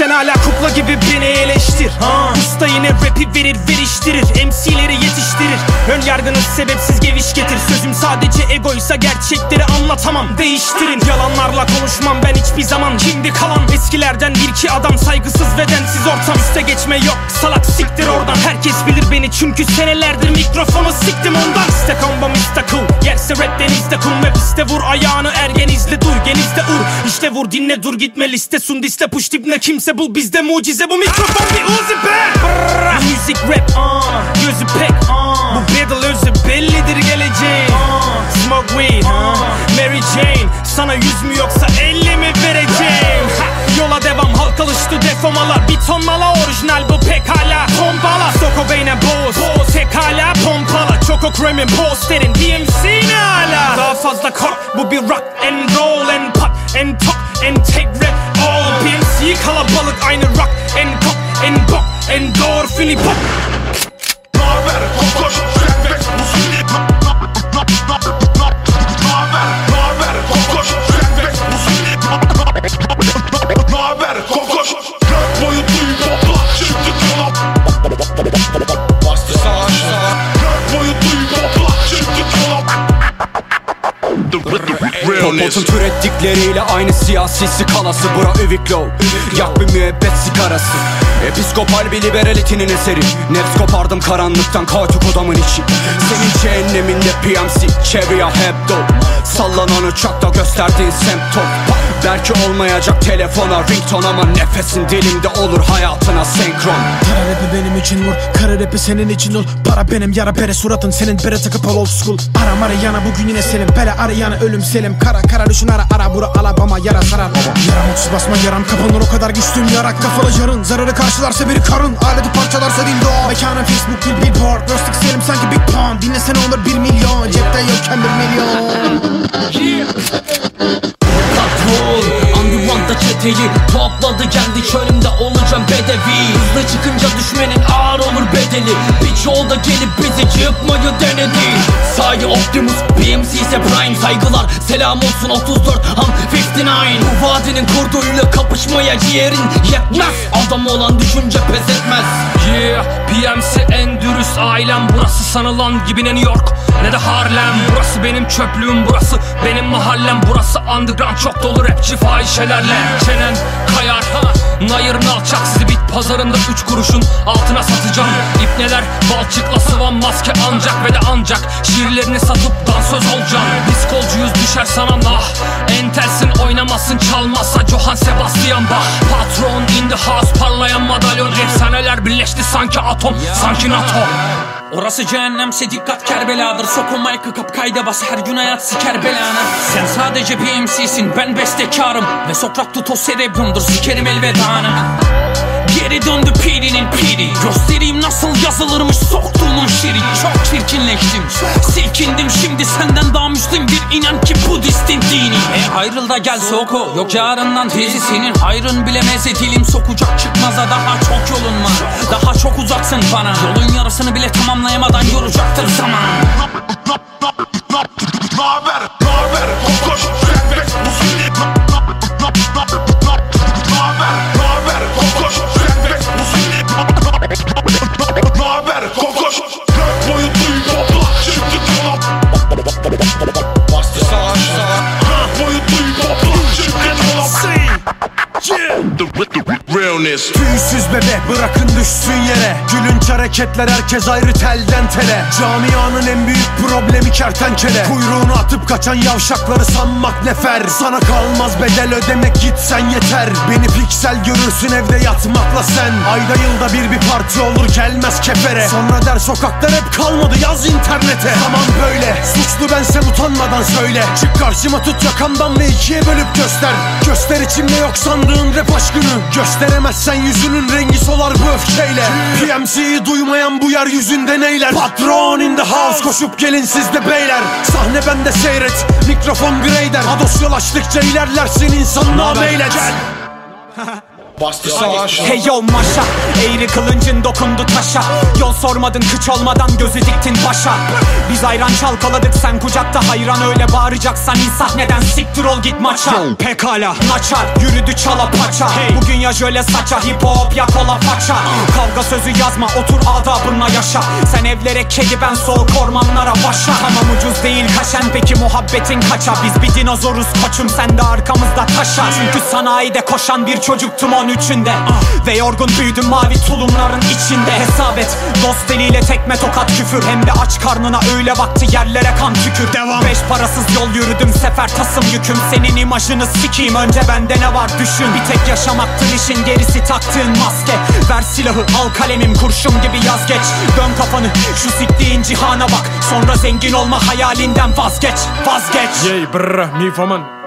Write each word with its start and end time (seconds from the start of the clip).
Sen 0.00 0.10
hala 0.10 0.32
kukla 0.32 0.70
gibi 0.70 0.98
beni 1.12 1.24
eleştir. 1.24 1.90
Ha. 2.00 2.32
Usta 2.38 2.66
yine 2.66 2.88
rapi 2.88 3.34
verir 3.34 3.56
veriştirir. 3.68 4.22
MC'leri 4.22 4.94
yetiştirir. 4.94 5.60
Ön 5.92 6.00
yargınız 6.06 6.44
sebepsiz 6.56 7.00
geviş 7.00 7.34
getir. 7.34 7.58
Sözüm 7.68 7.94
sadece 7.94 8.42
egoysa 8.54 8.96
gerçekleri 8.96 9.64
anlatamam. 9.64 10.38
Değiştirin. 10.38 11.02
Yalanlarla 11.08 11.66
konuşmam 11.66 12.16
ben 12.24 12.34
hiçbir 12.34 12.62
zaman. 12.62 12.98
Şimdi 12.98 13.32
kalan 13.32 13.68
eskilerden 13.74 14.34
bir 14.34 14.48
iki 14.48 14.70
adam 14.70 14.98
Saygısız 14.98 15.48
ve 15.58 15.68
densiz 15.68 15.79
ortam 16.80 16.90
Üste 16.90 16.96
geçme 16.96 16.96
yok. 16.96 17.18
Salak 17.40 17.66
siktir 17.66 18.08
oradan. 18.08 18.36
Herkes 18.36 18.74
bilir 18.86 19.10
beni 19.10 19.30
çünkü 19.30 19.64
senelerdir 19.64 20.30
mikrofonu 20.30 20.92
siktim 20.92 21.34
ondan. 21.34 21.68
İste 21.68 21.96
combo 22.00 22.28
miste 22.28 22.64
cool. 22.70 23.04
Yerse 23.04 23.34
rap 23.34 23.58
denizde 23.58 23.96
kum 23.96 24.24
ve 24.24 24.32
piste 24.32 24.64
vur. 24.66 24.82
Ayağını 24.82 25.32
ergen 25.34 25.68
izle 25.68 26.00
duy 26.00 26.14
genizde 26.24 26.60
ur. 26.60 27.08
İşte 27.08 27.30
vur 27.30 27.50
dinle 27.50 27.82
dur 27.82 27.98
gitme 27.98 28.32
liste 28.32 28.58
sun 28.58 28.82
diste 28.82 29.08
push 29.08 29.28
tip 29.28 29.46
ne 29.46 29.58
kimse 29.58 29.98
bul 29.98 30.14
bizde 30.14 30.40
mucize. 30.40 30.90
Bu 30.90 30.96
mikrofon 30.96 31.46
bir 31.54 31.64
uzi 31.64 31.94
be 32.06 32.20
Müzik 33.00 33.36
rap 33.48 33.78
aa, 33.78 34.22
gözü 34.34 34.78
pek 34.78 35.10
aa. 35.10 35.54
Bu 35.54 35.60
battle 35.60 36.06
özü 36.06 36.48
bellidir 36.48 36.96
geleceğin. 36.96 37.72
Aa. 37.72 38.44
Smoke 38.44 38.68
weed 38.68 39.04
aa. 39.04 39.34
Mary 39.76 40.00
Jane. 40.14 40.50
Sana 40.64 40.94
yüz 40.94 41.22
mü 41.22 41.38
yoksa 41.38 41.66
elli 41.82 42.16
mi 42.16 42.32
vereceğim? 42.44 43.26
Ha. 43.38 43.49
Yola 43.78 44.02
devam 44.02 44.34
halk 44.34 44.60
alıştı 44.60 45.02
defomalar 45.02 45.68
Bir 45.68 45.80
ton 45.86 46.04
mala 46.04 46.32
orijinal 46.32 46.88
bu 46.88 47.00
pekala. 47.00 47.66
Pompala 47.78 48.32
Soko 48.32 48.70
beyne 48.70 48.94
boz 49.02 49.36
Boz 49.36 49.66
tek 49.72 49.94
hala 49.94 50.32
pompala 50.44 51.00
Choco 51.06 51.32
cream'in 51.32 51.66
posterin 51.66 52.34
DMC 52.34 53.08
ne 53.08 53.14
hala 53.14 53.76
Daha 53.76 53.94
fazla 53.94 54.30
kork 54.30 54.76
bu 54.76 54.90
bir 54.90 55.02
rock 55.02 55.24
and 55.46 55.70
roll 55.76 56.08
and 56.08 56.34
pop 56.34 56.50
and 56.80 57.00
talk 57.00 57.44
and 57.48 57.56
take 57.66 57.86
rap 57.86 58.14
all 58.48 58.84
PMC 58.84 59.42
kalabalık 59.44 60.04
aynı 60.08 60.24
rock 60.24 60.50
and 60.80 61.02
cock 61.02 61.16
and 61.46 61.68
bok 61.72 61.84
endorfini 62.10 62.96
pop. 62.96 63.16
Naber 64.34 64.82
kokoş 64.98 65.34
Popot'un 85.40 85.62
türettikleriyle 85.64 86.62
aynı 86.62 86.92
siyasi 86.92 87.48
skalası 87.48 88.08
Bura 88.18 88.44
Üviklow 88.44 88.90
Yak 89.38 89.60
bir 89.60 89.72
müebbet 89.72 90.12
sigarası. 90.24 90.76
Episkopal 91.28 91.92
bir 91.92 92.02
liberalitinin 92.02 92.68
eseri. 92.68 93.00
Nefs 93.30 93.58
kopardım 93.58 94.00
karanlıktan 94.00 94.66
kaotik 94.66 95.02
odamın 95.12 95.34
içi. 95.34 95.62
Senin 96.08 96.42
cehenneminde 96.42 97.10
PMC 97.22 97.66
Çeviriya 97.84 98.28
hep 98.28 98.54
Sallanan 99.24 99.84
uçakta 99.84 100.28
gösterdiğin 100.28 100.90
semptom 100.90 101.42
Belki 102.04 102.32
olmayacak 102.32 103.02
telefona 103.02 103.62
rington 103.62 104.02
ama 104.02 104.24
nefesin 104.24 104.88
dilimde 104.88 105.28
olur 105.28 105.62
hayatına 105.62 106.24
senkron. 106.24 106.74
Kara 107.04 107.30
rapi 107.30 107.54
benim 107.54 107.76
için 107.76 107.98
vur 108.06 108.12
Kara 108.40 108.60
rapi 108.60 108.78
senin 108.78 109.08
için 109.08 109.34
ol 109.34 109.44
Para 109.64 109.90
benim 109.90 110.12
yara 110.12 110.36
bere 110.36 110.54
suratın. 110.54 110.90
Senin 110.90 111.18
bere 111.18 111.42
takıp 111.42 111.68
al 111.68 111.76
old 111.76 111.86
school 111.86 112.18
Aram 112.50 112.62
arayana 112.62 113.00
bugün 113.04 113.28
yine 113.28 113.42
selim. 113.42 113.68
Bele 113.76 113.92
arayana 113.92 114.34
ölüm 114.34 114.62
selim. 114.62 114.98
Kara 114.98 115.22
kara 115.22 115.46
düşün 115.46 115.68
ara 115.68 115.84
ara 115.94 116.14
bura 116.14 116.26
alabama 116.26 116.78
yara 116.78 117.02
sarar. 117.02 117.30
Yaram 117.68 117.90
otuz 117.92 118.08
basma 118.12 118.36
yaram. 118.46 118.64
Kapanır 118.64 119.02
o 119.08 119.10
kadar 119.10 119.30
güçlüyüm 119.30 119.68
yarak 119.74 120.02
kafalı 120.02 120.40
yarın. 120.40 120.62
Zararı 120.62 120.94
karşılarsa 120.94 121.48
biri 121.48 121.62
karın. 121.62 121.96
Aleti 121.96 122.32
parçalarsa 122.32 122.82
dildo. 122.86 123.28
Mekanım 123.28 123.64
Facebook 123.64 124.06
bir 124.06 124.26
billboard. 124.26 124.62
Röstik 124.62 124.94
selim 124.94 125.22
sanki 125.26 125.50
Big 125.50 125.66
Pun 125.66 126.02
Dinlesene 126.02 126.38
onur 126.48 126.64
bir 126.66 126.78
milyon. 126.78 127.30
Cepte 127.30 127.60
yokken 127.60 127.98
bir 128.04 128.10
milyon. 128.20 128.70
Çeteyi 133.20 133.50
topladı 133.72 134.24
geldi 134.24 134.66
çölümde 134.72 135.08
olacağım 135.08 135.62
bedevi. 135.70 136.18
Hızlı 136.34 136.68
çıkınca 136.72 137.08
düşmenin 137.18 137.62
ağır 137.72 137.99
olur 138.10 138.26
bedeli. 138.32 138.74
Birçoğu 139.02 139.50
da 139.50 139.54
gelip 139.54 139.88
bizi 139.98 140.42
yıkmayı 140.42 141.00
denedi. 141.00 141.46
Sahi 141.96 142.26
Optimus 142.26 142.74
BMC 142.98 143.32
ise 143.40 143.62
Prime. 143.62 143.96
Saygılar 143.96 144.46
Selam 144.68 144.98
olsun 144.98 145.30
34 145.30 145.86
ham 145.86 146.06
59 146.34 147.20
Bu 147.22 147.26
vadinin 147.26 147.66
kurduyla 147.66 148.30
kapışmaya 148.30 148.98
ciğerin 148.98 149.40
yetmez. 149.72 150.14
Adam 150.46 150.66
olan 150.66 150.98
düşünce 150.98 151.38
pes 151.38 151.76
etmez. 151.76 152.04
Yeah, 152.48 152.84
PMC 152.84 153.74
en 153.74 154.00
dürüst 154.00 154.38
ailem. 154.38 154.88
Burası 154.96 155.24
sanılan 155.24 155.86
gibi 155.86 156.04
ne 156.04 156.14
New 156.14 156.30
York 156.30 156.54
ne 156.82 156.92
de 156.92 156.96
Harlem. 156.96 157.54
Burası 157.72 158.04
benim 158.04 158.28
çöplüğüm 158.28 158.86
burası 158.86 159.16
benim 159.44 159.64
mahallem. 159.64 160.20
Burası 160.30 160.58
underground 160.60 161.16
çok 161.16 161.42
dolu 161.42 161.64
rapçi 161.64 161.96
fahişelerle. 161.96 162.76
Çenen 163.06 163.34
kayar 163.76 164.04
ha 164.14 164.39
Nayırın 164.60 165.06
alçak 165.06 165.68
bit 165.68 165.78
pazarında 165.94 166.36
üç 166.52 166.62
kuruşun 166.64 167.02
altına 167.26 167.62
satacağım. 167.62 168.08
İpneler 168.42 168.84
balçıkla 169.12 169.60
sıvan 169.60 169.94
maske 169.94 170.32
ancak 170.48 170.84
ve 170.84 170.94
de 170.94 170.98
ancak 171.10 171.40
Şiirlerini 171.62 172.20
satıp 172.20 172.66
dansöz 172.66 173.14
olacağım. 173.14 173.44
Diskolcuyuz 173.70 174.34
düşer 174.34 174.64
sana 174.64 174.96
nah. 174.96 175.22
Entelsin 175.68 176.30
oynamazsın 176.44 176.98
çalmazsa 176.98 177.66
Johann 177.66 177.94
Sebastian 177.94 178.64
Bach. 178.64 179.10
Patron 179.10 179.62
in 179.62 179.88
the 179.88 179.96
house 179.96 180.32
parlayan 180.40 180.82
madalyon. 180.82 181.32
Efsaneler 181.32 182.06
birleşti 182.06 182.44
sanki 182.44 182.80
atom 182.80 183.14
sanki 183.42 183.70
NATO 183.70 184.00
Orası 184.72 185.06
cehennemse 185.06 185.70
dikkat 185.70 186.04
Kerbela'dır. 186.04 186.64
Sok 186.64 186.84
o 186.94 186.98
mic'ı 186.98 187.34
kap 187.34 187.54
kayda 187.54 187.86
bas 187.86 188.02
her 188.10 188.18
gün 188.18 188.36
hayat 188.36 188.68
siker 188.68 189.04
belanı 189.04 189.38
Sen 189.74 189.86
sadece 189.86 190.36
PMC'sin 190.36 191.12
ben 191.16 191.36
bestekarım. 191.36 192.04
Ve 192.28 192.34
Sokrat 192.34 192.74
tutos 192.74 193.06
cerebrumdur 193.06 193.60
sikerim 193.60 194.06
elvedanı 194.06 194.70
Geri 195.80 196.06
döndü 196.06 196.32
pirinin 196.42 196.90
piri. 196.90 197.30
Göstereyim 197.44 198.00
nasıl 198.00 198.42
yazılırmış 198.44 198.96
soktuğunun 198.96 199.66
şiiri 199.66 199.98
Çok 200.22 200.44
çirkinleştim 200.44 201.22
Silkindim. 201.74 202.30
Şimdi 202.30 202.64
senden 202.64 203.14
daha 203.14 203.28
müslim 203.28 203.68
bir 203.68 203.96
inan 203.96 204.20
ki 204.20 204.34
Budistin 204.48 205.02
dini. 205.02 205.34
E 205.34 205.76
ayrıl 205.76 206.08
da 206.08 206.18
gel 206.18 206.40
Soko 206.40 206.92
Yok 206.96 207.14
yarından 207.14 207.68
tezi 207.68 208.00
senin 208.00 208.34
hayrın 208.34 208.86
bilemez. 208.86 209.26
Dilim 209.40 209.64
sokacak 209.64 210.18
çıkmaza 210.18 210.70
daha 210.70 211.00
çok 211.00 211.30
yolun 211.30 211.64
var. 211.64 211.72
Daha 212.10 212.34
çok 212.34 212.58
uzaksın 212.58 213.00
bana. 213.12 213.32
Yolun 213.48 213.74
yarısını 213.74 214.14
bile 214.14 214.32
tamamlayamadan 214.32 215.02
yoracaktır 215.02 215.68
zaman. 215.68 216.00
Naber? 218.38 218.82
Naber? 219.00 219.46
kokoş 219.66 219.79
Realness. 239.80 240.32
Tüysüz 240.32 240.88
bebe 240.88 241.20
bırakın 241.28 241.68
düşsün 241.80 242.12
yere. 242.12 242.56
Gülünç 242.72 243.08
hareketler 243.08 243.68
herkes 243.68 244.08
ayrı 244.08 244.32
telden 244.32 244.88
tele. 244.90 245.24
Camianın 245.40 246.06
en 246.06 246.26
büyük 246.26 246.48
problemi 246.68 247.12
kertenkele. 247.12 247.84
Kuyruğunu 247.84 248.32
atıp 248.32 248.68
kaçan 248.68 248.94
yavşakları 248.94 249.64
sanmak 249.64 250.24
nefer 250.24 250.62
Sana 250.68 251.00
kalmaz 251.00 251.52
bedel 251.62 251.94
ödemek 251.94 252.34
gitsen 252.40 252.88
yeter. 252.88 253.28
Beni 253.50 253.66
piksel 253.66 254.24
görürsün 254.24 254.72
evde 254.72 255.04
yatmakla 255.04 255.62
sen. 255.62 255.92
Ayda 256.12 256.42
yılda 256.42 256.72
bir 256.72 256.90
bir 256.90 257.08
parti 257.08 257.40
olur 257.40 257.68
gelmez 257.74 258.20
kefere. 258.20 258.68
Sonra 258.68 259.06
der 259.06 259.18
sokaklar 259.18 259.72
hep 259.72 259.92
kalmadı 259.96 260.34
yaz 260.42 260.66
internete. 260.66 261.34
Tamam 261.44 261.66
böyle 261.82 262.14
suçlu 262.34 262.76
bensen 262.76 263.02
utanmadan 263.02 263.62
söyle. 263.62 264.04
Çık 264.20 264.38
karşıma 264.38 264.82
tut 264.82 265.04
yakamdan 265.04 265.58
ve 265.58 265.68
ikiye 265.68 266.06
bölüp 266.06 266.34
göster. 266.34 266.72
Göster 267.06 267.40
içimde 267.40 267.76
yok 267.76 267.96
sandığın 267.96 268.54
rap 268.54 268.76
aşkını 268.76 269.20
Gösteremezsen 269.70 270.14
yüzünün 270.14 270.68
rengi 270.68 270.98
solar 270.98 271.34
bu 271.34 271.50
öfkeyle. 271.50 272.02
PMC'yi 272.40 273.04
duymayan 273.04 273.62
bu 273.62 273.70
yeryüzünde 273.70 274.40
neyler? 274.40 274.74
Patron 274.74 275.40
in 275.40 275.56
the 275.56 275.62
house 275.62 276.02
koşup 276.02 276.38
gelin 276.38 276.64
siz 276.64 276.92
de 276.92 277.08
beyler. 277.10 277.40
Sahne 277.72 278.06
bende 278.06 278.32
seyret 278.32 278.86
mikrofon 279.08 279.62
greyder 279.62 280.02
Ados 280.16 280.42
yol 280.42 280.52
açtıkça 280.52 281.00
ilerlersin 281.00 281.72
insanlığa 281.72 282.34
meylet 282.34 282.72
Bastı 284.40 284.70
savaş. 284.70 285.20
Hey 285.20 285.42
yo 285.46 285.62
maşa. 285.62 286.02
Eğri 286.44 286.66
kılıncın 286.66 287.24
dokundu 287.24 287.66
taşa. 287.66 288.02
Yol 288.40 288.52
sormadın 288.52 289.00
kıç 289.00 289.28
olmadan 289.28 289.78
gözü 289.78 290.00
diktin 290.00 290.36
başa. 290.48 290.70
Biz 291.32 291.44
ayran 291.44 291.70
çalkaladık 291.80 292.34
sen 292.34 292.60
kucakta 292.60 293.08
hayran. 293.08 293.42
Öyle 293.42 293.72
bağıracaksan 293.72 294.36
in 294.36 294.50
sahneden 294.58 295.00
siktir 295.00 295.44
ol 295.44 295.62
git 295.62 295.80
maça. 295.80 296.12
Pekala 296.38 296.94
Naçar. 297.08 297.46
Yürüdü 297.60 297.96
çala 297.96 298.30
paça. 298.30 298.68
Bugün 299.00 299.14
ya 299.14 299.32
jöle 299.32 299.62
saça 299.62 300.04
hip 300.04 300.24
hop 300.24 300.56
ya 300.56 300.66
kola 300.66 300.98
faça. 301.00 301.36
Kavga 301.76 302.02
sözü 302.02 302.40
yazma 302.40 302.66
otur 302.66 303.00
adabınla 303.20 303.68
yaşa. 303.68 304.00
Sen 304.32 304.44
evlere 304.44 304.88
kedi 304.88 305.20
ben 305.20 305.34
soğuk 305.34 305.70
ormanlara 305.82 306.32
başa. 306.32 306.72
Tamam 306.80 307.16
ucuz 307.18 307.42
değil 307.42 307.64
kaşen 307.78 308.04
peki 308.12 308.34
muhabbetin 308.34 309.00
kaça? 309.00 309.32
Biz 309.44 309.62
bir 309.62 309.74
dinozoruz 309.74 310.26
koçum 310.44 310.68
sen 310.68 310.98
de 310.98 311.02
arkamızda 311.02 311.66
taşa. 311.76 312.04
Çünkü 312.12 312.46
sanayide 312.50 313.00
koşan 313.00 313.46
bir 313.46 313.60
çocuktum 313.60 314.12
on 314.12 314.29
üçünde 314.30 314.72
Ve 315.26 315.36
yorgun 315.36 315.70
büyüdüm 315.78 316.08
mavi 316.08 316.40
tulumların 316.46 317.00
içinde. 317.00 317.52
Hesap 317.52 317.98
et 317.98 318.18
dost 318.42 318.70
eliyle 318.70 319.00
tekme 319.00 319.36
tokat 319.36 319.66
küfür. 319.78 320.02
Hem 320.02 320.26
de 320.26 320.32
aç 320.32 320.60
karnına 320.60 321.00
öyle 321.16 321.32
vakti 321.32 321.76
yerlere 321.76 322.14
kan 322.20 322.34
tükür. 322.34 322.72
Devam. 322.72 323.04
Beş 323.04 323.18
parasız 323.28 323.64
yol 323.74 323.94
yürüdüm 323.94 324.32
sefer 324.32 324.68
tasım 324.68 325.04
yüküm. 325.12 325.36
Senin 325.50 325.76
imajını 325.76 326.26
sikeyim 326.26 326.74
önce 326.74 327.00
bende 327.08 327.40
ne 327.40 327.54
var 327.54 327.70
düşün. 327.78 328.06
Bir 328.14 328.32
tek 328.32 328.48
yaşamaktır 328.48 329.06
işin 329.16 329.44
gerisi 329.44 329.84
taktığın 329.84 330.30
maske. 330.30 330.72
Ver 331.10 331.22
silahı 331.22 331.60
al 331.60 331.88
kalemim 331.98 332.34
kurşun 332.34 332.72
gibi 332.82 333.06
yaz 333.06 333.26
geç. 333.26 333.44
Dön 333.76 333.90
kafanı 333.98 334.26
şu 334.56 334.70
siktiğin 334.70 335.22
cihana 335.22 335.64
bak. 335.64 335.90
Sonra 336.10 336.36
zengin 336.36 336.72
olma 336.72 337.08
hayalinden 337.08 337.76
vazgeç 337.76 338.18
Vazgeç. 338.46 339.04
Yey 339.04 339.32
brr 339.32 339.82
mifaman 339.82 340.39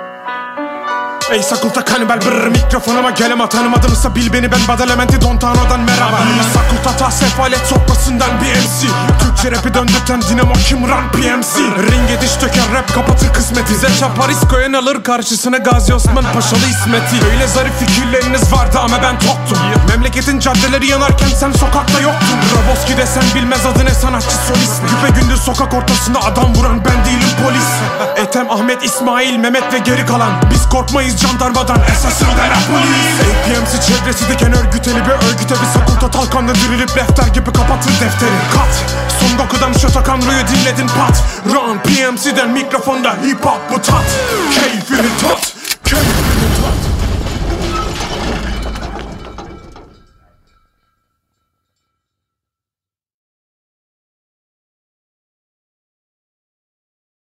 Ey 1.34 1.44
sakulta 1.44 1.86
kanibal 1.86 2.22
brr 2.22 2.48
mikrofonuma 2.48 3.12
geleme 3.12 3.50
tanımadınsa 3.50 4.16
bil 4.16 4.34
beni 4.34 4.52
ben 4.52 4.60
Badalamenti 4.68 5.22
Dontano'dan 5.22 5.80
merhaba. 5.80 6.18
Sakulta 6.54 6.98
ta 6.98 7.12
sefalet 7.12 7.60
sofrasından 7.70 8.30
bir 8.42 8.52
MC 8.52 8.88
Türkçe 9.20 9.52
rapi 9.52 9.74
döndürten 9.74 10.22
dinamo 10.22 10.54
Kimran 10.54 11.12
PMC 11.12 11.60
Ringe 11.92 12.22
diş 12.22 12.42
döker 12.42 12.64
rap 12.74 12.94
kapatır 12.96 13.34
kısmeti. 13.34 13.76
Zeça 13.76 14.14
Paris 14.14 14.40
koyan 14.40 14.74
alır 14.74 15.04
karşısına 15.04 15.58
Gazi 15.58 15.94
Osman 15.94 16.26
Paşalı 16.34 16.60
İsmet'i. 16.60 17.26
Öyle 17.32 17.48
zarif 17.48 17.74
fikirleriniz 17.80 18.54
vardı 18.54 18.80
ama 18.80 19.02
ben 19.04 19.20
toktum 19.20 19.43
Memleketin 20.14 20.40
caddeleri 20.40 20.88
yanarken 20.88 21.28
sen 21.28 21.52
sokakta 21.52 22.00
yoktun. 22.02 22.38
Roboski 22.56 22.98
desen 22.98 23.24
bilmez 23.36 23.66
adı 23.66 23.86
ne 23.86 23.90
sanatçı 23.90 24.36
solist. 24.48 24.82
Güpe 24.82 25.20
gündüz 25.20 25.42
sokak 25.42 25.74
ortasında 25.74 26.20
adam 26.20 26.56
vuran 26.56 26.86
ben 26.86 27.06
değilim 27.06 27.30
polis. 27.44 27.68
Ethem, 28.28 28.52
Ahmet, 28.52 28.84
İsmail, 28.84 29.38
Mehmet 29.38 29.74
ve 29.74 29.80
geri 29.80 30.06
kalan. 30.06 30.32
Biz 30.52 30.70
korkmayız 30.70 31.18
jandarmadan 31.18 31.78
esasında 31.92 32.50
rap 32.50 32.68
polis. 32.68 33.30
APMC 33.30 33.82
çevresi 33.88 34.30
diken 34.30 34.54
örgüteli 34.54 35.06
bir 35.06 35.12
örgüte 35.12 35.54
Bir 35.54 35.80
sakulta 35.80 36.12
talkanla 36.12 36.56
dirilip 36.56 36.98
lefter 36.98 37.28
gibi 37.28 37.46
kapatır 37.54 37.92
defteri. 37.92 38.40
Kat. 38.54 38.86
Son 39.20 39.38
Goku'dan 39.38 39.74
Shotokan 39.74 40.18
Ru'yu 40.18 40.48
dinledin 40.48 40.88
pat. 40.88 41.24
Run 41.54 41.78
PMC'den 41.78 42.50
mikrofonda 42.50 43.12
hip 43.12 43.46
hop 43.46 43.62
bu 43.72 43.82
tat. 43.82 44.04
Tat 44.56 44.83